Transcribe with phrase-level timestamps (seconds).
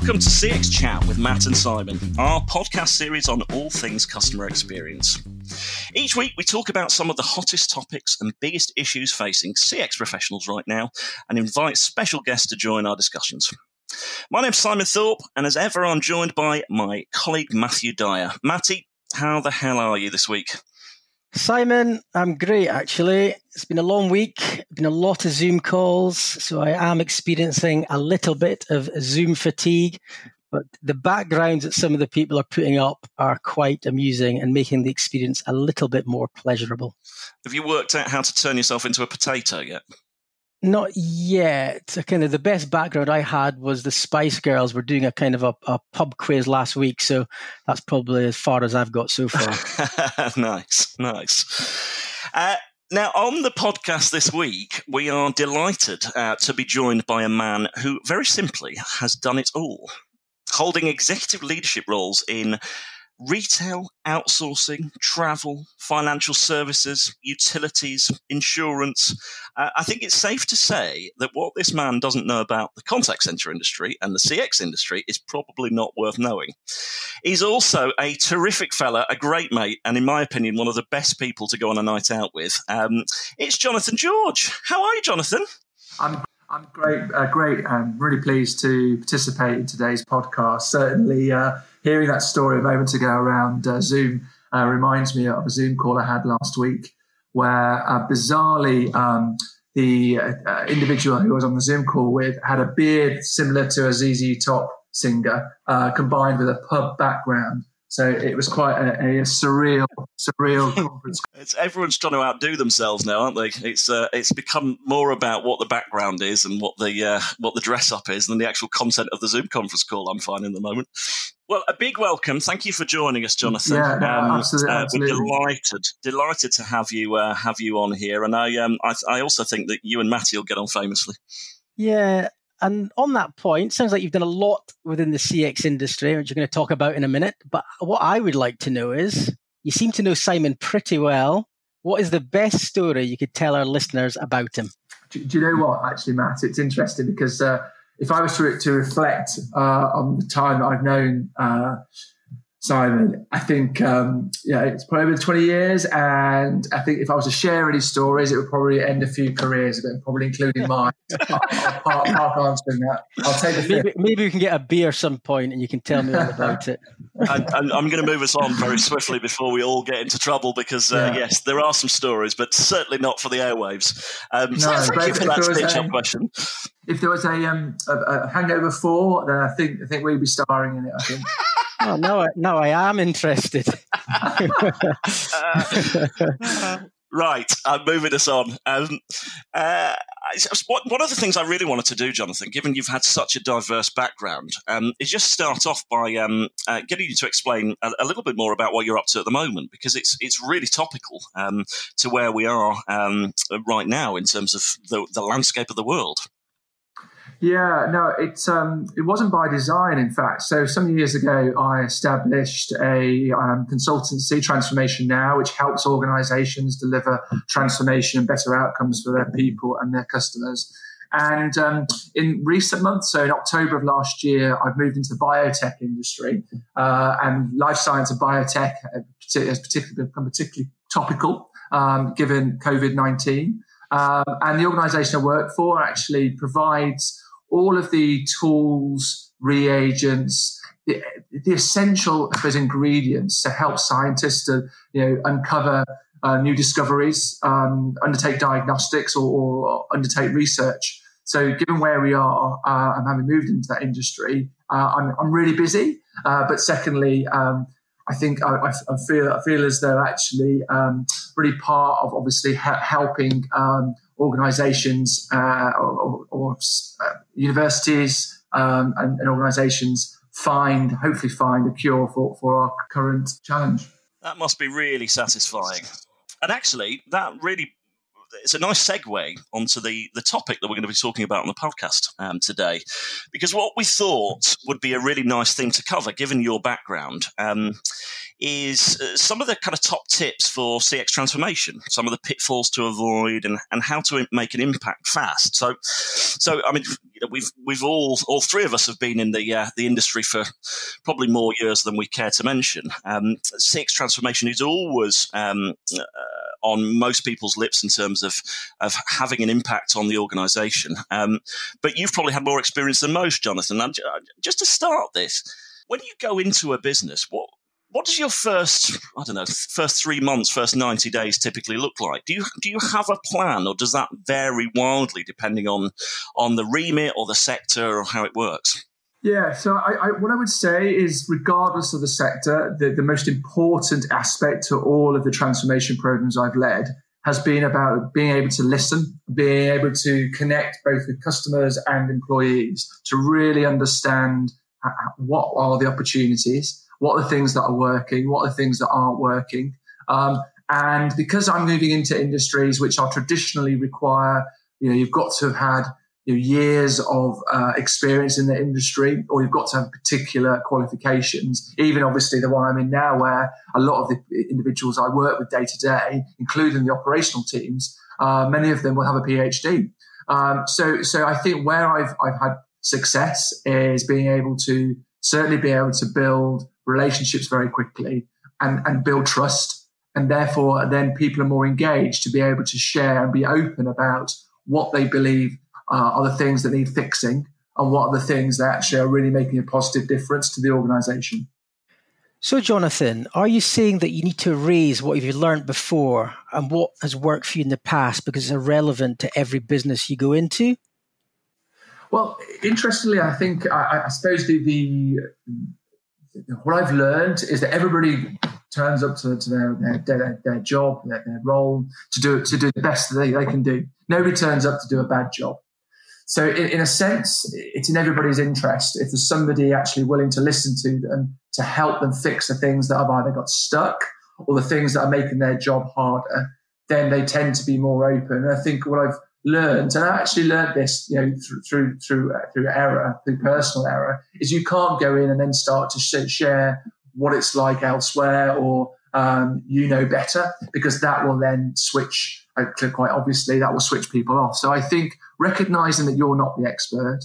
[0.00, 4.46] Welcome to CX Chat with Matt and Simon, our podcast series on all things customer
[4.46, 5.20] experience.
[5.94, 9.98] Each week, we talk about some of the hottest topics and biggest issues facing CX
[9.98, 10.88] professionals right now
[11.28, 13.50] and invite special guests to join our discussions.
[14.30, 18.32] My name's Simon Thorpe, and as ever, I'm joined by my colleague Matthew Dyer.
[18.42, 20.56] Matty, how the hell are you this week?
[21.32, 23.34] Simon, I'm great actually.
[23.54, 27.86] It's been a long week, been a lot of Zoom calls, so I am experiencing
[27.88, 29.98] a little bit of Zoom fatigue.
[30.50, 34.52] But the backgrounds that some of the people are putting up are quite amusing and
[34.52, 36.96] making the experience a little bit more pleasurable.
[37.44, 39.82] Have you worked out how to turn yourself into a potato yet?
[40.62, 41.96] Not yet.
[42.06, 45.34] Kind of the best background I had was the Spice Girls were doing a kind
[45.34, 47.26] of a, a pub quiz last week, so
[47.66, 50.32] that's probably as far as I've got so far.
[50.36, 52.28] nice, nice.
[52.34, 52.56] Uh,
[52.92, 57.28] now, on the podcast this week, we are delighted uh, to be joined by a
[57.28, 59.90] man who, very simply, has done it all,
[60.50, 62.58] holding executive leadership roles in
[63.28, 69.14] retail, outsourcing, travel, financial services, utilities, insurance.
[69.56, 72.82] Uh, I think it's safe to say that what this man doesn't know about the
[72.82, 76.50] contact center industry and the CX industry is probably not worth knowing.
[77.22, 80.86] He's also a terrific fella, a great mate, and in my opinion, one of the
[80.90, 82.60] best people to go on a night out with.
[82.68, 83.04] Um,
[83.38, 84.50] it's Jonathan George.
[84.64, 85.44] How are you, Jonathan?
[85.98, 87.64] I'm I'm great, uh, great.
[87.64, 90.62] I'm really pleased to participate in today's podcast.
[90.62, 91.52] Certainly, uh,
[91.84, 95.76] hearing that story a moment ago around uh, Zoom uh, reminds me of a Zoom
[95.76, 96.92] call I had last week
[97.32, 99.36] where uh, bizarrely um,
[99.76, 103.86] the uh, individual who was on the Zoom call with had a beard similar to
[103.86, 105.56] a ZZ Top singer
[105.94, 107.64] combined with a pub background.
[107.90, 109.84] So it was quite a, a surreal,
[110.16, 111.20] surreal conference.
[111.34, 113.50] It's, everyone's trying to outdo themselves now, aren't they?
[113.68, 117.56] It's uh, it's become more about what the background is and what the uh, what
[117.56, 120.08] the dress up is than the actual content of the Zoom conference call.
[120.08, 120.86] I'm finding at the moment.
[121.48, 122.38] Well, a big welcome.
[122.38, 123.74] Thank you for joining us, Jonathan.
[123.74, 127.90] Yeah, no, um, absolutely, uh, We're delighted, delighted to have you uh, have you on
[127.90, 130.68] here, and I um I, I also think that you and Matty will get on
[130.68, 131.16] famously.
[131.76, 132.28] Yeah,
[132.60, 136.30] and on that point, sounds like you've done a lot within the CX industry, which
[136.30, 137.34] you're going to talk about in a minute.
[137.50, 141.48] But what I would like to know is you seem to know Simon pretty well.
[141.82, 144.70] What is the best story you could tell our listeners about him?
[145.10, 146.38] Do, do you know what, actually, Matt?
[146.42, 147.66] It's interesting because uh,
[147.98, 151.76] if I was to, to reflect uh, on the time that I've known uh,
[152.62, 153.26] Simon.
[153.32, 155.86] I think, um, yeah, it's probably been 20 years.
[155.86, 159.06] And I think if I was to share any stories, it would probably end a
[159.06, 160.92] few careers, but probably including mine.
[161.30, 161.40] I'll,
[161.86, 163.04] I'll, I'll, answering that.
[163.24, 165.80] I'll take the maybe, maybe, we can get a beer some point and you can
[165.80, 166.80] tell me all about it.
[167.26, 170.52] I, am going to move us on very swiftly before we all get into trouble
[170.52, 171.20] because, uh, yeah.
[171.20, 174.18] yes, there are some stories, but certainly not for the airwaves.
[174.32, 176.30] Um, no, so thank you for that stitch up question.
[176.86, 180.20] If there was a, um, a, a Hangover 4, then I think, I think we'd
[180.20, 181.20] be starring in it, I think.
[181.82, 183.66] oh, no, no, I am interested.
[187.12, 188.56] right, I'm moving us on.
[188.66, 189.00] Um,
[189.54, 189.94] uh,
[190.66, 193.42] one of the things I really wanted to do, Jonathan, given you've had such a
[193.42, 197.92] diverse background, um, is just start off by um, uh, getting you to explain a,
[197.98, 200.40] a, little bit more about what you're up to at the moment, because it's it's
[200.46, 201.64] really topical um,
[201.96, 203.32] to where we are um,
[203.66, 206.18] right now in terms of the, the landscape of the world.
[207.42, 209.96] Yeah, no, it's um, it wasn't by design.
[209.98, 215.86] In fact, so some years ago, I established a um, consultancy, Transformation Now, which helps
[215.86, 220.70] organisations deliver transformation and better outcomes for their people and their customers.
[221.12, 225.18] And um, in recent months, so in October of last year, I've moved into the
[225.18, 226.44] biotech industry,
[226.76, 228.74] uh, and life science and biotech
[229.34, 233.62] has particularly become particularly topical um, given COVID nineteen.
[233.90, 241.02] Um, and the organisation I work for actually provides all of the tools, reagents, the,
[241.44, 244.62] the essential suppose, ingredients to help scientists to
[244.92, 245.84] you know uncover
[246.22, 251.00] uh, new discoveries, um, undertake diagnostics, or, or, undertake research.
[251.24, 255.30] So, given where we are uh, and having moved into that industry, uh, I'm, I'm
[255.30, 256.00] really busy.
[256.24, 257.66] Uh, but secondly, um,
[258.08, 261.06] I think I, I, feel I feel as though actually um,
[261.36, 266.56] really part of obviously helping um, organisations uh, or, or
[267.04, 273.30] uh, universities um, and, and, organisations find, hopefully, find a cure for, for our current
[273.42, 273.88] challenge.
[274.22, 275.82] That must be really satisfying.
[276.42, 277.72] And actually, that really
[278.42, 281.42] it's a nice segue onto the, the topic that we're going to be talking about
[281.42, 282.80] on the podcast um, today,
[283.32, 287.26] because what we thought would be a really nice thing to cover, given your background,
[287.38, 287.74] um,
[288.40, 292.18] is uh, some of the kind of top tips for CX transformation, some of the
[292.24, 295.56] pitfalls to avoid, and, and how to make an impact fast.
[295.56, 296.84] So, so I mean,
[297.30, 300.44] we've we've all all three of us have been in the uh, the industry for
[301.04, 302.90] probably more years than we care to mention.
[303.04, 308.34] Um, CX transformation is always um, uh, on most people's lips in terms of
[308.80, 310.96] of having an impact on the organisation.
[311.10, 311.40] Um,
[311.82, 313.80] but you've probably had more experience than most, Jonathan.
[313.80, 313.94] And
[314.40, 315.42] just to start this,
[315.88, 317.48] when you go into a business, what
[317.92, 321.98] what does your first i don't know first three months first 90 days typically look
[322.00, 325.90] like do you do you have a plan or does that vary wildly depending on
[326.36, 328.84] on the remit or the sector or how it works
[329.22, 333.02] yeah, so I, I, what I would say is, regardless of the sector, the, the
[333.02, 336.88] most important aspect to all of the transformation programs I've led
[337.24, 342.10] has been about being able to listen, being able to connect both with customers and
[342.10, 344.52] employees to really understand
[345.18, 348.78] what are the opportunities, what are the things that are working, what are the things
[348.78, 349.74] that aren't working.
[350.08, 350.40] Um,
[350.70, 354.44] and because I'm moving into industries which are traditionally require,
[354.78, 355.82] you know, you've got to have had
[356.26, 360.62] you know, years of uh, experience in the industry, or you've got to have particular
[360.66, 361.74] qualifications.
[361.78, 365.38] Even obviously the one I'm in now, where a lot of the individuals I work
[365.38, 369.22] with day to day, including the operational teams, uh, many of them will have a
[369.22, 369.90] PhD.
[370.28, 375.58] Um, so, so I think where I've I've had success is being able to certainly
[375.58, 378.26] be able to build relationships very quickly
[378.60, 379.88] and, and build trust.
[380.14, 383.86] And therefore, then people are more engaged to be able to share and be open
[383.86, 384.34] about
[384.66, 385.56] what they believe
[385.90, 387.46] uh, are the things that need fixing
[387.76, 390.70] and what are the things that actually are really making a positive difference to the
[390.70, 391.48] organization.
[392.42, 396.70] So, Jonathan, are you saying that you need to raise what you've learned before and
[396.70, 400.16] what has worked for you in the past because it's irrelevant to every business you
[400.16, 400.76] go into?
[402.10, 405.18] Well, interestingly, I think I, I suppose the, the,
[406.64, 408.38] what I've learned is that everybody
[408.74, 412.70] turns up to, to their, their, their, job, their, their, role to do to do
[412.74, 413.86] the best that they, they can do.
[414.08, 415.56] Nobody turns up to do a bad job.
[416.30, 420.40] So, in, in, a sense, it's in everybody's interest if there's somebody actually willing to
[420.40, 424.04] listen to them to help them fix the things that have either got stuck
[424.38, 426.46] or the things that are making their job harder.
[426.88, 428.44] Then they tend to be more open.
[428.44, 431.98] And I think what I've learned, and I actually learned this, you know, through through
[431.98, 435.90] through, uh, through error, through personal error, is you can't go in and then start
[435.90, 436.80] to sh- share
[437.14, 442.64] what it's like elsewhere or um, you know better because that will then switch uh,
[442.92, 444.56] quite obviously that will switch people off.
[444.56, 447.20] So i think recognizing that you're not the expert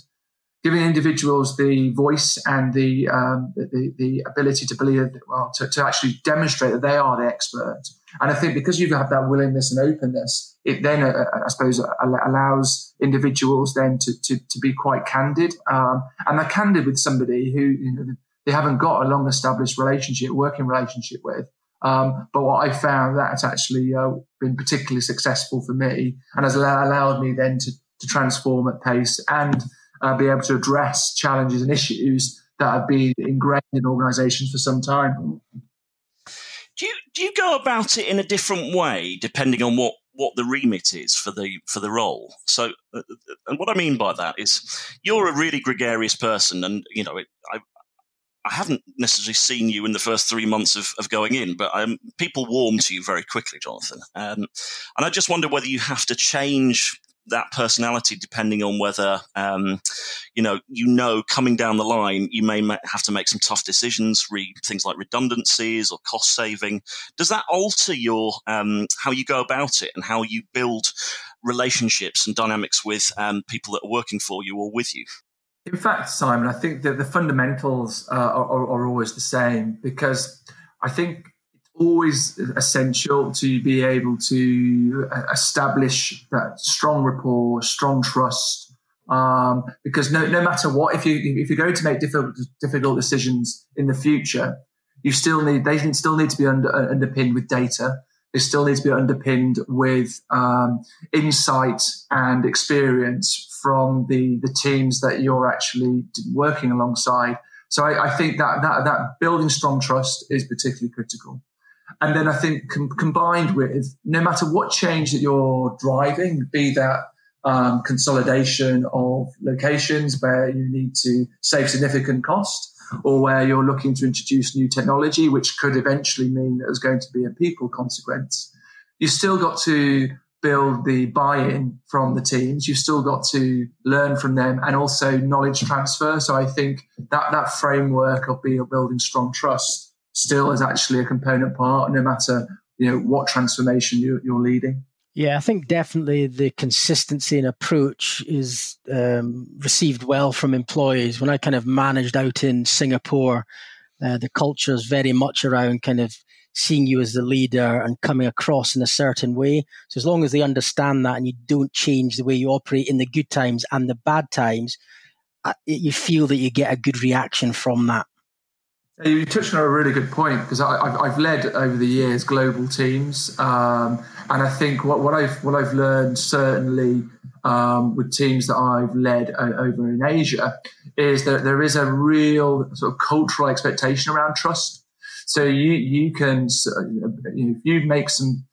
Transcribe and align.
giving 0.66 0.82
individuals 0.82 1.58
the 1.58 1.92
voice 1.92 2.42
and 2.48 2.74
the 2.74 3.08
um, 3.08 3.54
the, 3.56 3.94
the, 4.00 4.26
ability 4.26 4.66
to 4.66 4.76
believe 4.76 5.00
well 5.28 5.52
to, 5.54 5.70
to 5.70 5.86
actually 5.86 6.14
demonstrate 6.24 6.72
that 6.72 6.82
they 6.82 6.98
are 6.98 7.22
the 7.22 7.28
expert. 7.28 7.84
And 8.20 8.32
i 8.32 8.34
think 8.34 8.56
because 8.56 8.80
you 8.80 8.92
have 8.96 9.12
that 9.12 9.30
willingness 9.30 9.72
and 9.72 9.94
openness 9.94 10.58
it 10.66 10.82
then 10.82 11.04
uh, 11.04 11.10
uh 11.10 11.42
i 11.46 11.50
suppose 11.50 11.80
uh, 11.80 11.86
allows 12.28 12.96
individuals 13.00 13.76
then 13.76 14.00
to, 14.00 14.12
to, 14.24 14.40
to 14.50 14.60
be 14.60 14.74
quite 14.74 15.06
candid. 15.06 15.54
Um, 15.72 16.02
and 16.26 16.40
they're 16.40 16.50
candid 16.50 16.88
with 16.88 16.98
somebody 16.98 17.54
who 17.54 17.62
you 17.62 17.92
know 17.94 18.16
they 18.48 18.52
haven't 18.52 18.80
got 18.80 19.06
a 19.06 19.08
long 19.08 19.28
established 19.28 19.78
relationship 19.78 20.32
working 20.32 20.66
relationship 20.66 21.22
with 21.24 21.46
um, 21.82 22.28
but 22.34 22.42
what 22.42 22.68
I 22.68 22.74
found 22.74 23.18
that's 23.18 23.44
actually 23.44 23.94
uh, 23.94 24.12
been 24.40 24.56
particularly 24.56 25.02
successful 25.02 25.64
for 25.66 25.74
me 25.74 26.16
and 26.36 26.44
has 26.44 26.56
allowed 26.56 27.22
me 27.22 27.34
then 27.34 27.58
to, 27.60 27.72
to 27.72 28.08
transform 28.08 28.68
at 28.68 28.82
pace 28.82 29.24
and 29.30 29.64
uh, 30.02 30.18
be 30.18 30.28
able 30.28 30.42
to 30.42 30.56
address 30.56 31.14
challenges 31.14 31.62
and 31.62 31.72
issues 31.72 32.42
that 32.60 32.72
have 32.72 32.88
been 32.88 33.14
ingrained 33.18 33.62
in 33.74 33.86
organizations 33.86 34.52
for 34.52 34.58
some 34.58 34.82
time. 34.82 35.42
Do 36.78 36.86
you, 36.86 36.94
do 37.14 37.24
you 37.24 37.34
go 37.38 37.56
about 37.56 37.98
it 37.98 38.08
in 38.08 38.20
a 38.20 38.24
different 38.24 38.76
way 38.76 39.18
depending 39.22 39.62
on 39.62 39.78
what 39.78 39.94
what 40.16 40.36
the 40.36 40.46
remit 40.46 40.94
is 40.94 41.16
for 41.16 41.32
the 41.32 41.60
for 41.68 41.80
the 41.80 41.92
role. 41.92 42.34
So, 42.48 42.72
uh, 42.94 43.02
and 43.48 43.60
what 43.60 43.70
I 43.70 43.74
mean 43.74 43.98
by 43.98 44.14
that 44.14 44.36
is, 44.38 44.62
you're 45.04 45.28
a 45.28 45.38
really 45.38 45.60
gregarious 45.60 46.16
person, 46.16 46.64
and 46.64 46.86
you 46.92 47.04
know, 47.04 47.18
it, 47.18 47.28
I, 47.52 47.60
I 48.46 48.54
haven't 48.54 48.84
necessarily 48.98 49.34
seen 49.34 49.70
you 49.70 49.86
in 49.86 49.92
the 49.92 50.00
first 50.00 50.30
three 50.30 50.46
months 50.46 50.76
of, 50.76 50.94
of 51.00 51.10
going 51.10 51.34
in, 51.34 51.58
but 51.58 51.72
um, 51.74 51.98
people 52.18 52.46
warm 52.46 52.78
to 52.80 52.94
you 52.94 53.04
very 53.04 53.24
quickly, 53.24 53.60
Jonathan. 53.60 54.02
Um, 54.14 54.46
and 54.98 55.06
I 55.06 55.10
just 55.10 55.30
wonder 55.30 55.48
whether 55.48 55.66
you 55.66 55.80
have 55.80 56.06
to 56.06 56.16
change 56.16 57.00
that 57.28 57.52
personality 57.52 58.16
depending 58.16 58.62
on 58.62 58.78
whether 58.78 59.20
um, 59.36 59.82
you 60.36 60.44
know 60.44 60.60
you 60.68 60.86
know 60.86 61.24
coming 61.24 61.56
down 61.56 61.78
the 61.78 61.84
line 61.84 62.28
you 62.32 62.44
may 62.44 62.62
have 62.84 63.02
to 63.04 63.12
make 63.12 63.28
some 63.28 63.40
tough 63.40 63.64
decisions 63.64 64.28
re- 64.30 64.54
things 64.64 64.86
like 64.86 64.98
redundancies 64.98 65.92
or 65.92 65.98
cost 66.08 66.36
saving 66.36 66.82
does 67.18 67.30
that 67.30 67.44
alter 67.50 67.94
your 67.94 68.34
um, 68.48 68.86
how 69.04 69.12
you 69.12 69.26
go 69.26 69.42
about 69.42 69.82
it 69.82 69.92
and 69.96 70.04
how 70.04 70.22
you 70.22 70.44
build 70.54 70.94
relationships 71.44 72.28
and 72.28 72.36
dynamics 72.36 72.86
with 72.86 73.12
um, 73.18 73.42
people 73.48 73.74
that 73.74 73.84
are 73.84 73.90
working 73.90 74.20
for 74.20 74.44
you 74.44 74.58
or 74.58 74.72
with 74.72 74.94
you 74.94 75.06
in 75.66 75.78
fact, 75.78 76.10
Simon, 76.10 76.48
I 76.48 76.54
think 76.54 76.84
that 76.84 76.98
the 76.98 77.06
fundamentals 77.06 78.08
uh, 78.12 78.16
are, 78.16 78.68
are, 78.68 78.88
always 78.88 79.16
the 79.16 79.22
same 79.22 79.80
because 79.82 80.44
I 80.84 80.90
think 80.90 81.26
it's 81.56 81.70
always 81.74 82.38
essential 82.56 83.32
to 83.32 83.64
be 83.64 83.82
able 83.82 84.18
to 84.30 85.10
uh, 85.12 85.24
establish 85.34 86.28
that 86.32 86.60
strong 86.60 87.04
rapport, 87.04 87.64
strong 87.64 88.04
trust. 88.04 88.74
Um, 89.10 89.64
because 89.84 90.12
no, 90.12 90.28
no 90.28 90.44
matter 90.44 90.70
what, 90.70 90.96
if 90.96 91.06
you 91.06 91.20
if 91.42 91.50
you're 91.50 91.58
going 91.58 91.76
to 91.76 91.84
make 91.84 92.00
difficult 92.00 92.36
difficult 92.62 92.96
decisions 92.96 93.68
in 93.76 93.88
the 93.88 93.94
future, 93.94 94.58
you 95.02 95.12
still 95.12 95.42
need 95.44 95.66
they 95.66 95.78
still 95.94 96.16
need 96.16 96.30
to 96.30 96.38
be 96.38 96.46
under, 96.46 96.76
uh, 96.76 96.92
underpinned 96.92 97.34
with 97.34 97.48
data. 97.48 97.98
They 98.34 98.40
still 98.40 98.66
need 98.66 98.78
to 98.78 98.84
be 98.84 98.92
underpinned 98.92 99.60
with 99.68 100.22
um, 100.30 100.82
insight 101.14 101.82
and 102.12 102.46
experience 102.46 103.55
from 103.66 104.06
the 104.08 104.40
the 104.44 104.54
teams 104.64 105.00
that 105.02 105.22
you're 105.24 105.48
actually 105.52 106.04
working 106.34 106.72
alongside. 106.72 107.36
So 107.70 107.84
I, 107.84 107.92
I 108.08 108.10
think 108.18 108.38
that 108.38 108.62
that 108.62 108.86
that 108.86 109.00
building 109.20 109.50
strong 109.50 109.80
trust 109.80 110.26
is 110.30 110.44
particularly 110.54 110.94
critical. 110.94 111.42
And 112.00 112.16
then 112.16 112.28
I 112.28 112.36
think 112.44 112.70
com- 112.70 112.90
combined 112.90 113.56
with 113.56 113.86
no 114.04 114.22
matter 114.22 114.46
what 114.46 114.72
change 114.72 115.08
that 115.14 115.22
you're 115.28 115.76
driving, 115.80 116.48
be 116.52 116.74
that 116.76 117.00
um, 117.44 117.82
consolidation 117.84 118.86
of 118.94 119.28
locations 119.42 120.22
where 120.22 120.50
you 120.50 120.66
need 120.70 120.92
to 121.06 121.26
save 121.42 121.70
significant 121.70 122.24
cost, 122.24 122.72
or 123.04 123.22
where 123.22 123.48
you're 123.48 123.66
looking 123.66 123.96
to 123.96 124.06
introduce 124.06 124.56
new 124.56 124.70
technology, 124.70 125.28
which 125.28 125.58
could 125.58 125.76
eventually 125.76 126.30
mean 126.30 126.58
that 126.58 126.66
there's 126.66 126.86
going 126.88 127.00
to 127.00 127.12
be 127.14 127.26
a 127.26 127.32
people 127.32 127.68
consequence. 127.68 128.52
You've 129.00 129.18
still 129.22 129.38
got 129.38 129.58
to 129.62 130.10
build 130.46 130.86
the 130.86 131.08
buy-in 131.08 131.80
from 131.88 132.14
the 132.14 132.22
teams. 132.22 132.68
You've 132.68 132.78
still 132.78 133.02
got 133.02 133.26
to 133.32 133.68
learn 133.84 134.16
from 134.16 134.36
them 134.36 134.60
and 134.64 134.76
also 134.76 135.18
knowledge 135.18 135.62
transfer. 135.62 136.20
So 136.20 136.36
I 136.36 136.46
think 136.46 136.82
that 137.10 137.32
that 137.32 137.52
framework 137.52 138.30
of 138.30 138.44
building 138.44 139.00
strong 139.00 139.34
trust 139.34 139.96
still 140.14 140.52
is 140.52 140.62
actually 140.62 141.00
a 141.00 141.06
component 141.06 141.58
part, 141.58 141.92
no 141.92 142.04
matter 142.04 142.48
you 142.78 142.92
know 142.92 143.00
what 143.00 143.28
transformation 143.28 144.00
you, 144.00 144.22
you're 144.24 144.40
leading. 144.40 144.84
Yeah, 145.16 145.38
I 145.38 145.40
think 145.40 145.68
definitely 145.68 146.28
the 146.28 146.52
consistency 146.52 147.40
and 147.40 147.48
approach 147.48 148.24
is 148.28 148.78
um, 148.92 149.48
received 149.60 150.04
well 150.04 150.32
from 150.32 150.54
employees. 150.54 151.20
When 151.20 151.30
I 151.30 151.38
kind 151.38 151.56
of 151.56 151.66
managed 151.66 152.18
out 152.18 152.44
in 152.44 152.66
Singapore, 152.66 153.48
uh, 154.04 154.18
the 154.18 154.30
culture 154.30 154.74
is 154.74 154.86
very 154.86 155.14
much 155.14 155.46
around 155.46 155.82
kind 155.82 156.00
of 156.00 156.16
seeing 156.54 156.88
you 156.88 157.02
as 157.02 157.14
the 157.14 157.22
leader 157.22 157.82
and 157.82 158.00
coming 158.02 158.28
across 158.28 158.76
in 158.76 158.82
a 158.82 158.88
certain 158.88 159.36
way. 159.36 159.66
So 159.90 159.98
as 159.98 160.06
long 160.06 160.24
as 160.24 160.32
they 160.32 160.42
understand 160.42 161.06
that 161.06 161.18
and 161.18 161.28
you 161.28 161.34
don't 161.46 161.74
change 161.74 162.16
the 162.16 162.24
way 162.24 162.36
you 162.36 162.50
operate 162.50 162.88
in 162.88 162.98
the 162.98 163.06
good 163.06 163.30
times 163.30 163.66
and 163.72 163.90
the 163.90 163.96
bad 163.96 164.32
times, 164.32 164.78
uh, 165.44 165.54
you 165.66 165.92
feel 165.92 166.28
that 166.28 166.38
you 166.38 166.50
get 166.50 166.72
a 166.72 166.78
good 166.78 167.02
reaction 167.04 167.52
from 167.52 167.88
that. 167.88 168.08
You 169.04 169.26
touched 169.26 169.54
on 169.54 169.60
a 169.60 169.68
really 169.68 169.92
good 169.92 170.10
point 170.10 170.40
because 170.42 170.62
I've 170.62 171.18
led 171.18 171.48
over 171.48 171.76
the 171.76 171.86
years 171.86 172.24
global 172.24 172.66
teams, 172.66 173.38
um, 173.38 174.02
and 174.30 174.42
I 174.42 174.50
think 174.50 174.86
what, 174.86 175.02
what, 175.02 175.14
I've 175.14 175.44
what 175.44 175.54
I've 175.54 175.74
learned 175.74 176.18
certainly 176.18 177.04
um, 177.44 177.98
with 177.98 178.14
teams 178.14 178.48
that 178.48 178.56
I've 178.56 178.96
led 178.96 179.32
over 179.32 179.90
in 179.90 180.00
Asia 180.02 180.58
is 180.96 181.26
that 181.26 181.44
there 181.44 181.62
is 181.62 181.76
a 181.76 181.92
real 181.92 182.70
sort 182.74 182.94
of 182.94 183.00
cultural 183.00 183.50
expectation 183.50 184.14
around 184.14 184.38
trust. 184.38 184.86
So 185.26 185.44
you 185.44 185.74
you 185.74 186.14
can 186.14 186.48
if 186.48 187.58
you 187.66 187.82
make 187.86 188.10
some 188.10 188.46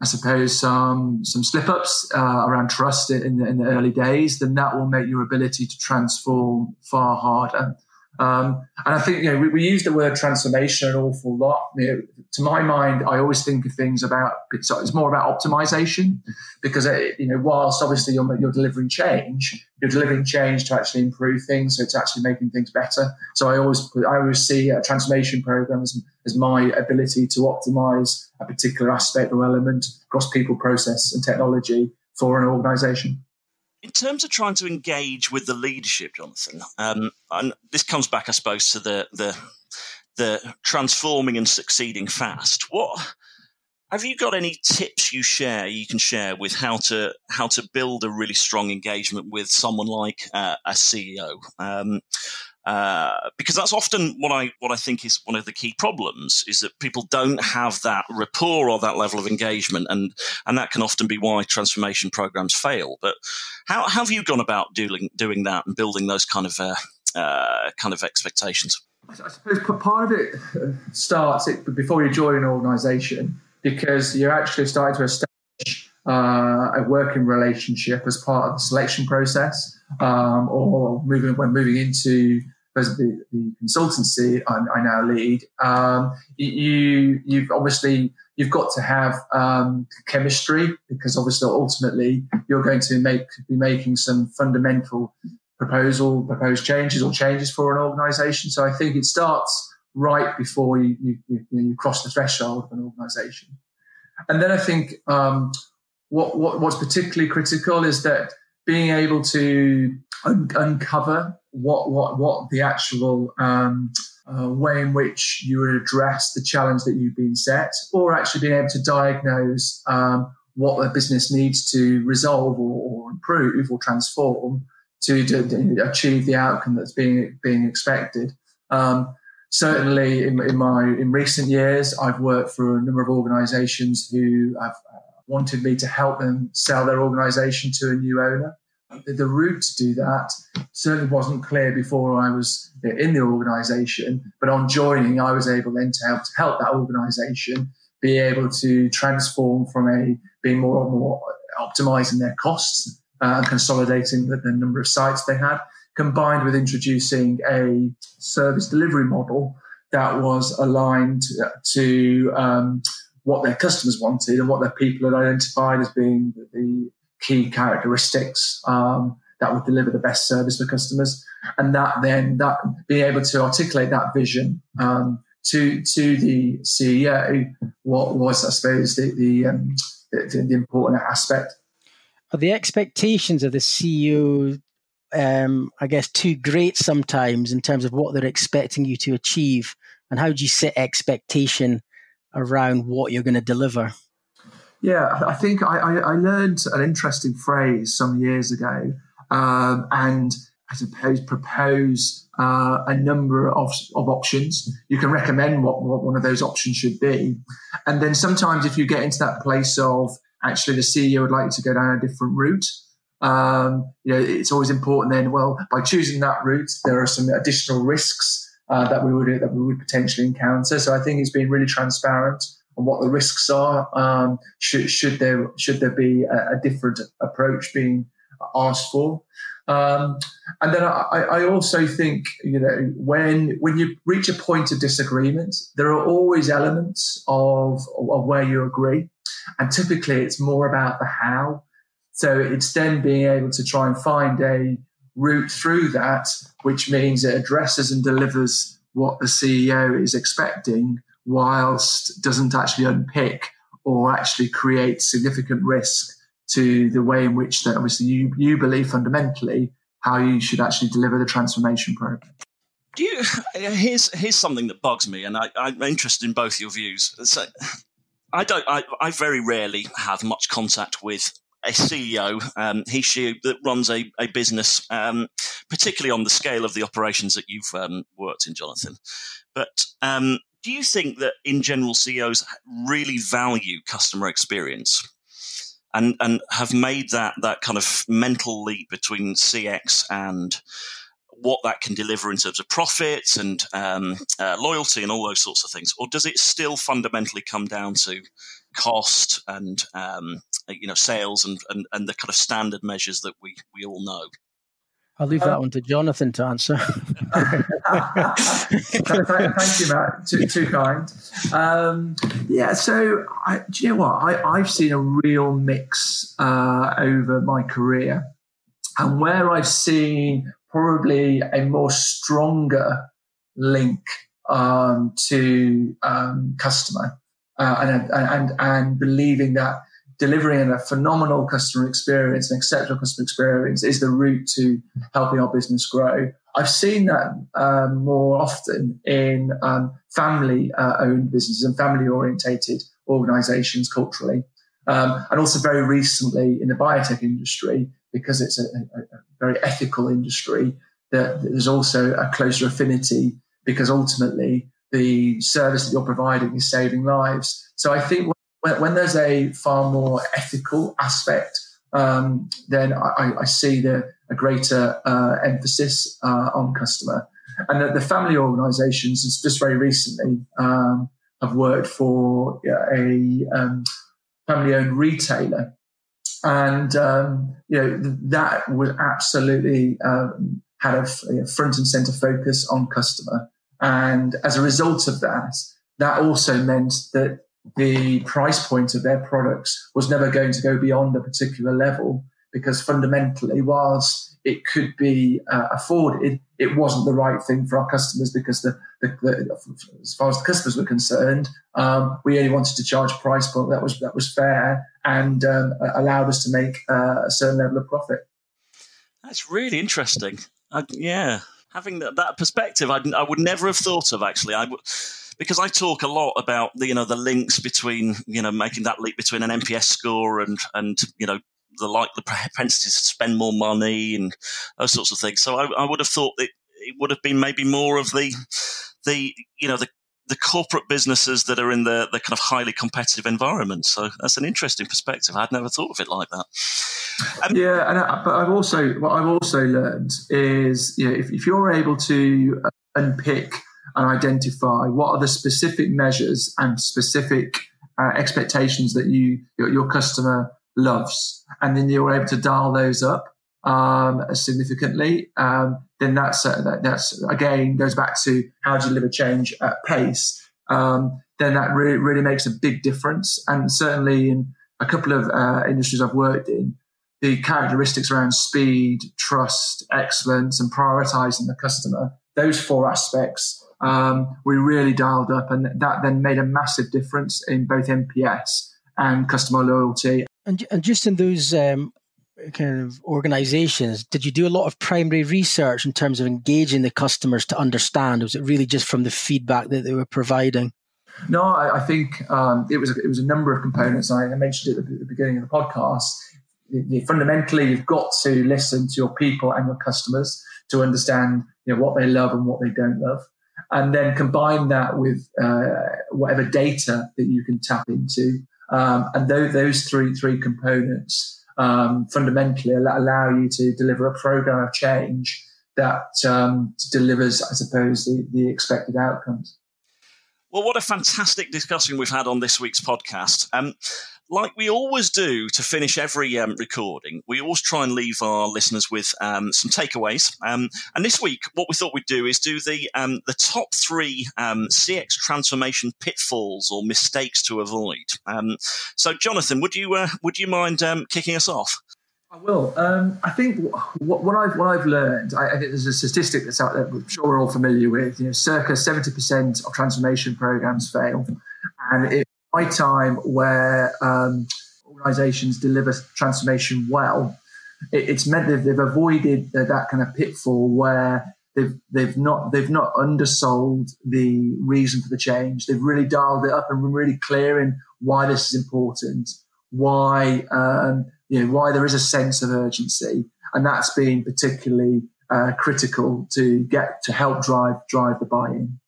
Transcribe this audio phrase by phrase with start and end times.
[0.00, 4.38] I suppose some some slip ups uh, around trust in the, in the early days,
[4.38, 7.76] then that will make your ability to transform far harder.
[8.18, 11.70] Um, and I think you know we, we, use the word transformation an awful lot.
[11.76, 16.20] You know, to my mind, I always think of things about it's more about optimization
[16.62, 20.74] because it, uh, you know whilst obviously you're, you're delivering change, you're delivering change to
[20.74, 23.12] actually improve things, so it's actually making things better.
[23.34, 28.28] So I always I always see a transformation program as, as my ability to optimize
[28.40, 33.22] a particular aspect or element across people, process, and technology for an organization
[33.86, 38.28] in terms of trying to engage with the leadership, Jonathan, um, and this comes back,
[38.28, 39.36] I suppose, to the the
[40.16, 42.66] the transforming and succeeding fast.
[42.70, 43.14] What
[43.92, 47.68] have you got any tips you share you can share with how to how to
[47.72, 51.36] build a really strong engagement with someone like uh, a CEO?
[51.60, 52.00] Um,
[52.66, 56.42] uh, because that's often what I what I think is one of the key problems
[56.48, 60.12] is that people don't have that rapport or that level of engagement, and
[60.46, 62.96] and that can often be why transformation programs fail.
[63.00, 63.14] But
[63.68, 66.74] how, how have you gone about doing doing that and building those kind of uh,
[67.14, 68.76] uh, kind of expectations?
[69.08, 74.66] I suppose part of it uh, starts before you join an organisation because you're actually
[74.66, 81.00] starting to establish uh, a working relationship as part of the selection process, um, or
[81.04, 82.40] moving when moving into
[82.84, 89.14] the, the consultancy I, I, now lead, um, you you've obviously you've got to have
[89.32, 95.14] um, chemistry because obviously ultimately you're going to make be making some fundamental
[95.58, 98.50] proposal proposed changes or changes for an organisation.
[98.50, 102.72] So I think it starts right before you you, you, you cross the threshold of
[102.78, 103.48] an organisation,
[104.28, 105.50] and then I think um,
[106.10, 108.32] what, what what's particularly critical is that
[108.66, 113.92] being able to un- uncover what what what the actual um,
[114.26, 118.40] uh, way in which you would address the challenge that you've been set, or actually
[118.40, 123.78] being able to diagnose um, what the business needs to resolve or, or improve or
[123.78, 124.64] transform
[125.02, 128.32] to, to, to, achieve the outcome that's being being expected.
[128.70, 129.14] Um,
[129.50, 134.56] certainly, in, in, my in recent years, I've worked for a number of organisations who
[134.60, 138.56] have uh, wanted me to help them sell their organisation to a new owner
[139.06, 140.30] the route to do that
[140.72, 144.32] certainly wasn't clear before I was in the organisation.
[144.40, 148.48] But on joining, I was able then to help to help that organisation be able
[148.48, 151.20] to transform from a being more and more
[151.58, 155.58] optimizing their costs uh, and consolidating the, the number of sites they had,
[155.96, 159.56] combined with introducing a service delivery model
[159.92, 161.22] that was aligned
[161.72, 162.82] to um,
[163.22, 168.60] what their customers wanted and what their people had identified as being the key characteristics
[168.66, 171.24] um, that would deliver the best service for customers,
[171.58, 172.58] and that then that
[172.88, 178.96] being able to articulate that vision um, to to the CEO, what was I suppose
[178.96, 179.74] the the, um,
[180.12, 181.52] the, the important aspect.
[182.32, 184.60] Are the expectations of the CEO,
[185.14, 189.76] um, I guess, too great sometimes in terms of what they're expecting you to achieve,
[190.10, 191.82] and how do you set expectation
[192.34, 193.94] around what you're going to deliver?
[194.86, 198.92] Yeah, I think I, I, I learned an interesting phrase some years ago,
[199.32, 200.32] um, and
[200.70, 204.72] I suppose propose uh, a number of, of options.
[204.88, 207.36] You can recommend what, what one of those options should be,
[207.84, 210.12] and then sometimes if you get into that place of
[210.44, 212.66] actually the CEO would like to go down a different route,
[213.22, 215.32] um, you know, it's always important then.
[215.32, 219.52] Well, by choosing that route, there are some additional risks uh, that we would that
[219.52, 220.78] we would potentially encounter.
[220.78, 222.44] So I think it's been really transparent
[222.76, 223.88] and what the risks are.
[223.98, 228.06] Um, should, should there should there be a, a different approach being
[228.54, 229.22] asked for?
[229.68, 230.18] Um,
[230.60, 234.78] and then I, I, also think you know when when you reach a point of
[234.78, 239.08] disagreement, there are always elements of of where you agree.
[239.58, 241.64] And typically it's more about the how.
[242.12, 244.76] So it's then being able to try and find a
[245.16, 246.28] route through that,
[246.62, 253.50] which means it addresses and delivers what the CEO is expecting whilst doesn't actually unpick
[253.84, 256.14] or actually create significant risk
[256.48, 260.88] to the way in which that obviously you, you believe fundamentally how you should actually
[260.88, 262.32] deliver the transformation program.
[262.94, 263.22] Do you?
[263.54, 267.14] Here's here's something that bugs me, and I, am interested in both your views.
[267.24, 267.44] So,
[268.32, 268.64] I don't.
[268.66, 271.30] I, I very rarely have much contact with
[271.66, 275.28] a CEO, um, he she that runs a, a business, um,
[275.68, 278.96] particularly on the scale of the operations that you've um, worked in, Jonathan.
[279.54, 282.44] But um, do you think that in general CEOs
[282.88, 285.08] really value customer experience?
[285.94, 290.60] And, and have made that that kind of mental leap between CX and
[291.28, 295.40] what that can deliver in terms of profits and um, uh, loyalty and all those
[295.40, 298.20] sorts of things, or does it still fundamentally come down to
[298.74, 303.34] cost and um, you know sales and, and, and the kind of standard measures that
[303.40, 304.26] we, we all know?
[305.18, 306.76] I'll leave that um, one to Jonathan to answer.
[307.32, 307.64] Thank
[309.80, 310.26] you, Matt.
[310.26, 311.10] Too, too kind.
[311.54, 312.16] Um,
[312.48, 314.22] yeah, so I, do you know what?
[314.22, 318.26] I, have seen a real mix uh, over my career.
[318.98, 323.06] And where I've seen probably a more stronger
[323.56, 324.00] link
[324.50, 327.18] um, to um, customer
[327.58, 329.76] uh, and, and, and believing that
[330.18, 334.80] delivering a phenomenal customer experience, an exceptional customer experience is the route to
[335.14, 336.32] helping our business grow.
[336.56, 342.82] I've seen that um, more often in um, family uh, owned businesses and family orientated
[343.08, 344.42] organizations culturally.
[344.88, 349.62] Um, and also very recently in the biotech industry, because it's a, a, a very
[349.62, 350.74] ethical industry,
[351.10, 357.02] that there's also a closer affinity because ultimately the service that you're providing is saving
[357.04, 357.68] lives.
[357.74, 358.32] So I think
[358.66, 361.58] when, when there's a far more ethical aspect,
[361.92, 367.28] um, then I, I, see the, a greater uh, emphasis uh, on customer.
[367.68, 371.08] And the, the family organisations, just very recently, um,
[371.40, 372.60] have worked for
[372.92, 373.84] a um,
[374.46, 375.74] family-owned retailer,
[376.42, 381.06] and um, you know that would absolutely um, had a
[381.46, 383.48] front and center focus on customer.
[383.80, 385.54] And as a result of that,
[385.98, 387.45] that also meant that
[387.76, 392.24] the price point of their products was never going to go beyond a particular level
[392.52, 397.86] because fundamentally, whilst it could be uh, afforded, it wasn't the right thing for our
[397.90, 402.50] customers because the, the, the as far as the customers were concerned, um, we only
[402.50, 406.44] wanted to charge a price point that was that was fair and um, allowed us
[406.44, 408.20] to make uh, a certain level of profit.
[409.22, 410.38] That's really interesting.
[410.70, 411.40] I, yeah,
[411.74, 414.54] having that, that perspective, I, I would never have thought of actually.
[414.54, 414.80] I would
[415.38, 418.84] because I talk a lot about the, you know the links between you know making
[418.84, 421.38] that leap between an NPS score and and you know
[421.78, 424.34] the like the propensity to spend more money and
[424.78, 425.40] those sorts of things.
[425.40, 426.48] So I, I would have thought that
[426.80, 428.32] it would have been maybe more of the
[429.04, 429.88] the you know the
[430.28, 433.86] the corporate businesses that are in the, the kind of highly competitive environment.
[433.86, 435.36] So that's an interesting perspective.
[435.36, 436.44] I'd never thought of it like that.
[437.44, 441.30] Um, yeah, and I, but I've also what I've also learned is you know if,
[441.32, 442.62] if you're able to
[442.94, 443.52] unpick
[443.96, 447.58] and identify what are the specific measures and specific
[447.98, 453.02] uh, expectations that you your, your, customer loves, and then you're able to dial those
[453.02, 458.84] up um, significantly, um, then that's uh, that, that's again goes back to how do
[458.84, 460.42] you deliver change at pace.
[460.68, 465.30] Um, then that really really makes a big difference, and certainly in a couple of
[465.30, 466.76] uh, industries I've worked in,
[467.22, 472.12] the characteristics around speed, trust, excellence, and prioritizing the customer.
[472.34, 477.46] Those four aspects um, we really dialed up, and that then made a massive difference
[477.48, 480.26] in both NPS and customer loyalty.
[480.46, 481.92] And, and just in those um,
[482.52, 486.82] kind of organizations, did you do a lot of primary research in terms of engaging
[486.82, 488.22] the customers to understand?
[488.22, 490.72] Was it really just from the feedback that they were providing?
[491.28, 494.10] No, I, I think um, it was it was a number of components.
[494.10, 496.12] I, mentioned it at the beginning of the podcast.
[497.06, 501.82] fundamentally, you've got to listen to your people and your customers to understand you know,
[501.82, 503.20] what they love and what they don't love,
[503.70, 508.38] and then combine that with uh, whatever data that you can tap into.
[508.70, 514.72] Um, and those, three three components um, fundamentally allow you to deliver a program of
[514.72, 515.44] change
[515.76, 519.56] that um, delivers, I suppose, the, the expected outcomes.
[520.56, 523.46] Well, what a fantastic discussion we've had on this week's podcast.
[523.52, 523.74] Um,
[524.30, 528.48] like we always do to finish every um, recording, we always try and leave our
[528.48, 530.34] listeners with um, some takeaways.
[530.46, 533.66] Um, and this week, what we thought we'd do is do the um, the top
[533.74, 538.06] three um, CX transformation pitfalls or mistakes to avoid.
[538.24, 538.56] Um,
[538.96, 541.76] so, Jonathan, would you uh, would you mind kicking us off?
[542.30, 542.74] I will.
[543.22, 543.60] I think
[543.98, 546.86] what, what, I've what I've learned, I, I, think there's a statistic that's out there.
[546.86, 548.18] I'm sure we're all familiar with.
[548.18, 551.24] You know, circa seventy percent of transformation programs fail,
[551.92, 554.46] and it my time where um,
[554.86, 557.38] organizations deliver transformation well,
[557.92, 562.52] it, it's meant that they've avoided that, that kind of pitfall where they've they've not
[562.52, 565.66] they've not undersold the reason for the change.
[565.66, 569.30] They've really dialed it up and been really clear in why this is important,
[569.70, 575.02] why um, you know why there is a sense of urgency, and that's been particularly
[575.30, 578.78] uh, critical to get to help drive drive the buy-in.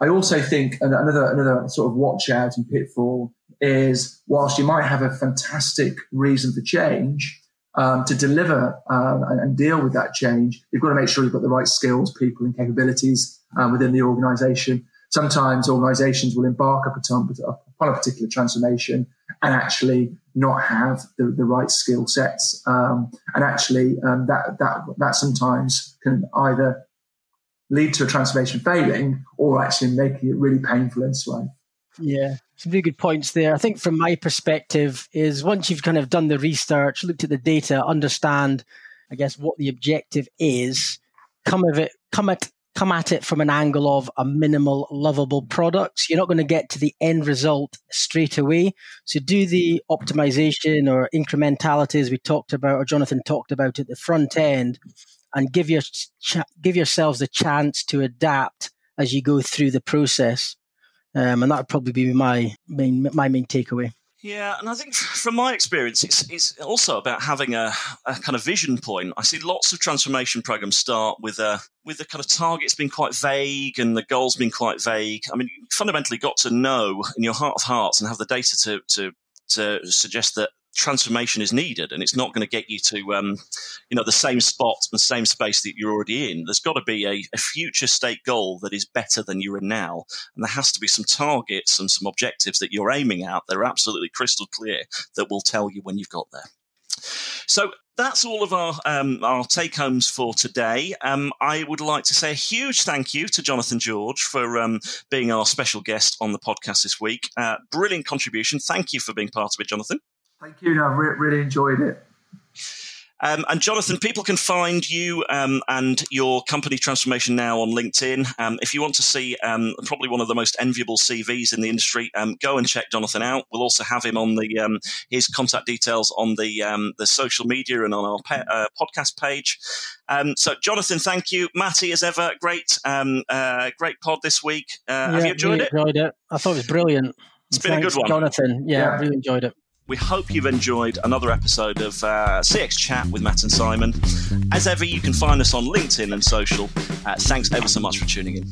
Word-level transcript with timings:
I 0.00 0.08
also 0.08 0.40
think 0.40 0.78
another 0.80 1.30
another 1.32 1.64
sort 1.68 1.90
of 1.90 1.96
watch 1.96 2.28
out 2.30 2.56
and 2.56 2.68
pitfall 2.68 3.32
is 3.60 4.22
whilst 4.26 4.58
you 4.58 4.64
might 4.64 4.84
have 4.84 5.02
a 5.02 5.10
fantastic 5.10 5.96
reason 6.12 6.52
for 6.52 6.60
change 6.60 7.40
um, 7.76 8.04
to 8.04 8.14
deliver 8.14 8.78
um, 8.90 9.22
and, 9.28 9.40
and, 9.40 9.56
deal 9.56 9.82
with 9.82 9.92
that 9.92 10.14
change, 10.14 10.62
you've 10.72 10.82
got 10.82 10.88
to 10.88 10.94
make 10.94 11.08
sure 11.08 11.24
you've 11.24 11.32
got 11.32 11.42
the 11.42 11.48
right 11.48 11.68
skills, 11.68 12.12
people, 12.18 12.46
and 12.46 12.56
capabilities 12.56 13.40
um, 13.58 13.72
within 13.72 13.92
the 13.92 14.02
organisation. 14.02 14.84
Sometimes 15.10 15.68
organisations 15.68 16.34
will 16.34 16.46
embark 16.46 16.86
upon, 16.86 17.28
upon 17.46 17.88
a 17.88 17.92
particular 17.92 18.28
transformation 18.30 19.06
and 19.42 19.54
actually 19.54 20.16
not 20.36 20.62
have 20.62 21.02
the, 21.18 21.34
the 21.36 21.44
right 21.44 21.70
skill 21.70 22.06
sets, 22.06 22.62
um, 22.66 23.10
and 23.34 23.42
actually 23.42 23.96
um, 24.06 24.26
that 24.26 24.56
that 24.58 24.84
that 24.98 25.14
sometimes 25.16 25.96
can 26.02 26.24
either 26.34 26.86
lead 27.70 27.94
to 27.94 28.04
a 28.04 28.06
transformation 28.06 28.60
failing 28.60 29.24
or 29.38 29.64
actually 29.64 29.90
making 29.90 30.28
it 30.28 30.36
really 30.36 30.60
painful 30.60 31.02
and 31.02 31.16
slow. 31.16 31.48
Yeah, 31.98 32.36
some 32.56 32.72
really 32.72 32.82
good 32.82 32.98
points 32.98 33.32
there. 33.32 33.54
I 33.54 33.58
think 33.58 33.78
from 33.78 33.98
my 33.98 34.14
perspective 34.14 35.08
is 35.12 35.42
once 35.42 35.70
you've 35.70 35.82
kind 35.82 35.98
of 35.98 36.10
done 36.10 36.28
the 36.28 36.38
research, 36.38 37.02
looked 37.02 37.24
at 37.24 37.30
the 37.30 37.38
data, 37.38 37.84
understand, 37.84 38.64
I 39.10 39.14
guess, 39.14 39.38
what 39.38 39.56
the 39.56 39.68
objective 39.68 40.28
is, 40.38 40.98
come 41.46 41.64
of 41.64 41.78
it, 41.78 41.92
come 42.12 42.28
at 42.28 42.50
come 42.76 42.92
at 42.92 43.10
it 43.10 43.24
from 43.24 43.40
an 43.40 43.50
angle 43.50 43.88
of 43.88 44.10
a 44.16 44.24
minimal 44.24 44.86
lovable 44.90 45.42
product. 45.42 46.08
You're 46.08 46.18
not 46.18 46.28
going 46.28 46.36
to 46.38 46.44
get 46.44 46.68
to 46.70 46.78
the 46.78 46.94
end 47.00 47.26
result 47.26 47.78
straight 47.90 48.38
away. 48.38 48.74
So 49.06 49.18
do 49.18 49.46
the 49.46 49.82
optimization 49.90 50.88
or 50.88 51.08
incrementality 51.12 51.98
as 51.98 52.10
we 52.10 52.18
talked 52.18 52.52
about, 52.52 52.76
or 52.76 52.84
Jonathan 52.84 53.22
talked 53.24 53.50
about 53.50 53.78
at 53.78 53.88
the 53.88 53.96
front 53.96 54.36
end, 54.36 54.78
and 55.34 55.52
give 55.52 55.70
your 55.70 55.82
give 56.60 56.76
yourselves 56.76 57.18
the 57.18 57.26
chance 57.26 57.82
to 57.84 58.02
adapt 58.02 58.70
as 58.98 59.12
you 59.12 59.22
go 59.22 59.40
through 59.40 59.70
the 59.70 59.80
process. 59.80 60.56
Um, 61.14 61.42
and 61.42 61.50
that 61.50 61.58
would 61.58 61.68
probably 61.68 61.92
be 61.92 62.12
my 62.12 62.54
main 62.68 63.08
my 63.12 63.28
main 63.28 63.46
takeaway. 63.46 63.92
Yeah, 64.26 64.56
and 64.58 64.68
I 64.68 64.74
think 64.74 64.92
from 64.92 65.36
my 65.36 65.52
experience, 65.52 66.02
it's 66.02 66.28
it's 66.28 66.58
also 66.58 66.98
about 66.98 67.22
having 67.22 67.54
a, 67.54 67.72
a 68.06 68.14
kind 68.14 68.34
of 68.34 68.42
vision 68.42 68.76
point. 68.76 69.12
I 69.16 69.22
see 69.22 69.38
lots 69.38 69.72
of 69.72 69.78
transformation 69.78 70.42
programs 70.42 70.76
start 70.76 71.18
with 71.20 71.38
a 71.38 71.60
with 71.84 71.98
the 71.98 72.04
kind 72.04 72.18
of 72.18 72.28
targets 72.28 72.74
being 72.74 72.90
quite 72.90 73.14
vague 73.14 73.78
and 73.78 73.96
the 73.96 74.02
goals 74.02 74.34
being 74.34 74.50
quite 74.50 74.82
vague. 74.82 75.22
I 75.32 75.36
mean, 75.36 75.48
fundamentally 75.70 76.18
got 76.18 76.38
to 76.38 76.50
know 76.50 77.04
in 77.16 77.22
your 77.22 77.34
heart 77.34 77.54
of 77.54 77.62
hearts 77.62 78.00
and 78.00 78.08
have 78.08 78.18
the 78.18 78.26
data 78.26 78.56
to 78.64 78.80
to 78.94 79.12
to 79.50 79.92
suggest 79.92 80.34
that 80.34 80.50
transformation 80.76 81.42
is 81.42 81.52
needed 81.52 81.92
and 81.92 82.02
it's 82.02 82.16
not 82.16 82.32
going 82.32 82.46
to 82.46 82.50
get 82.50 82.68
you 82.68 82.78
to 82.78 83.14
um, 83.14 83.36
you 83.90 83.96
know 83.96 84.04
the 84.04 84.12
same 84.12 84.40
spot 84.40 84.76
the 84.92 84.98
same 84.98 85.26
space 85.26 85.62
that 85.62 85.74
you're 85.76 85.92
already 85.92 86.30
in 86.30 86.44
there's 86.44 86.60
got 86.60 86.74
to 86.74 86.82
be 86.82 87.04
a, 87.06 87.22
a, 87.34 87.38
future 87.38 87.86
state 87.86 88.18
goal 88.24 88.58
that 88.60 88.72
is 88.72 88.84
better 88.84 89.22
than 89.22 89.40
you're 89.40 89.58
in 89.58 89.68
now 89.68 90.04
and 90.34 90.44
there 90.44 90.50
has 90.50 90.70
to 90.70 90.80
be 90.80 90.86
some 90.86 91.04
targets 91.04 91.78
and 91.78 91.90
some 91.90 92.06
objectives 92.06 92.58
that 92.58 92.72
you're 92.72 92.92
aiming 92.92 93.22
at 93.22 93.42
that 93.48 93.56
are 93.56 93.64
absolutely 93.64 94.08
crystal 94.08 94.46
clear 94.52 94.82
that 95.16 95.30
will 95.30 95.40
tell 95.40 95.70
you 95.70 95.80
when 95.82 95.98
you've 95.98 96.08
got 96.08 96.26
there 96.32 96.44
so 97.46 97.70
that's 97.96 98.24
all 98.24 98.42
of 98.42 98.52
our 98.52 98.74
um, 98.84 99.24
our 99.24 99.44
take 99.44 99.74
homes 99.74 100.08
for 100.08 100.34
today. 100.34 100.94
Um, 101.00 101.32
I 101.40 101.64
would 101.64 101.80
like 101.80 102.04
to 102.04 102.14
say 102.14 102.32
a 102.32 102.34
huge 102.34 102.82
thank 102.82 103.14
you 103.14 103.26
to 103.28 103.42
Jonathan 103.42 103.78
George 103.78 104.22
for 104.22 104.58
um, 104.58 104.80
being 105.10 105.32
our 105.32 105.46
special 105.46 105.80
guest 105.80 106.16
on 106.20 106.32
the 106.32 106.38
podcast 106.38 106.82
this 106.82 107.00
week. 107.00 107.30
Uh, 107.36 107.56
brilliant 107.70 108.06
contribution. 108.06 108.58
Thank 108.58 108.92
you 108.92 109.00
for 109.00 109.14
being 109.14 109.28
part 109.28 109.54
of 109.54 109.60
it, 109.60 109.68
Jonathan. 109.68 110.00
Thank 110.40 110.62
you. 110.62 110.74
No, 110.74 110.86
I've 110.86 110.96
re- 110.96 111.16
really 111.18 111.40
enjoyed 111.40 111.80
it. 111.80 112.02
Um, 113.20 113.46
and 113.48 113.60
Jonathan, 113.60 113.96
people 113.96 114.22
can 114.22 114.36
find 114.36 114.88
you 114.88 115.24
um, 115.30 115.62
and 115.68 116.04
your 116.10 116.42
company 116.42 116.76
Transformation 116.76 117.34
Now 117.34 117.60
on 117.60 117.70
LinkedIn. 117.70 118.38
Um, 118.38 118.58
if 118.60 118.74
you 118.74 118.82
want 118.82 118.94
to 118.96 119.02
see 119.02 119.36
um, 119.42 119.74
probably 119.84 120.08
one 120.08 120.20
of 120.20 120.28
the 120.28 120.34
most 120.34 120.54
enviable 120.60 120.98
CVs 120.98 121.54
in 121.54 121.62
the 121.62 121.70
industry, 121.70 122.10
um, 122.14 122.36
go 122.42 122.58
and 122.58 122.68
check 122.68 122.86
Jonathan 122.92 123.22
out. 123.22 123.44
We'll 123.50 123.62
also 123.62 123.84
have 123.84 124.04
him 124.04 124.18
on 124.18 124.34
the 124.34 124.58
um, 124.58 124.80
his 125.08 125.28
contact 125.28 125.64
details 125.64 126.12
on 126.18 126.34
the 126.36 126.62
the 126.98 127.06
social 127.06 127.46
media 127.46 127.84
and 127.84 127.94
on 127.94 128.04
our 128.04 128.18
pe- 128.24 128.44
uh, 128.50 128.66
podcast 128.78 129.18
page. 129.18 129.58
so, 130.36 130.54
Jonathan, 130.62 130.98
thank 130.98 131.32
you. 131.32 131.48
Matty, 131.54 131.92
as 131.92 132.02
ever, 132.02 132.32
great 132.40 132.78
uh, 132.84 133.70
great 133.78 133.98
pod 134.02 134.18
this 134.22 134.44
week. 134.44 134.66
Uh, 134.86 134.92
yeah, 134.92 135.10
have 135.12 135.24
you 135.24 135.32
enjoyed 135.32 135.60
it? 135.62 135.72
Enjoyed 135.72 135.96
it. 135.96 136.14
I 136.30 136.36
thought 136.36 136.50
it 136.52 136.56
was 136.56 136.66
brilliant. 136.66 137.16
It's 137.48 137.58
been 137.58 137.74
a 137.74 137.80
good 137.80 137.94
one, 137.94 138.08
Jonathan. 138.08 138.64
Yeah, 138.68 138.78
yeah, 138.78 138.98
really 138.98 139.14
enjoyed 139.14 139.44
it. 139.44 139.54
We 139.88 139.96
hope 139.96 140.34
you've 140.34 140.46
enjoyed 140.46 140.98
another 141.04 141.30
episode 141.30 141.80
of 141.80 142.02
uh, 142.02 142.40
CX 142.40 142.76
Chat 142.76 143.06
with 143.06 143.22
Matt 143.22 143.44
and 143.44 143.52
Simon. 143.52 143.94
As 144.50 144.66
ever, 144.66 144.84
you 144.84 145.00
can 145.00 145.12
find 145.12 145.40
us 145.40 145.54
on 145.54 145.64
LinkedIn 145.64 146.12
and 146.12 146.24
social. 146.24 146.68
Uh, 147.06 147.14
thanks 147.16 147.52
ever 147.52 147.68
so 147.68 147.78
much 147.78 147.98
for 147.98 148.04
tuning 148.04 148.38
in. 148.38 148.50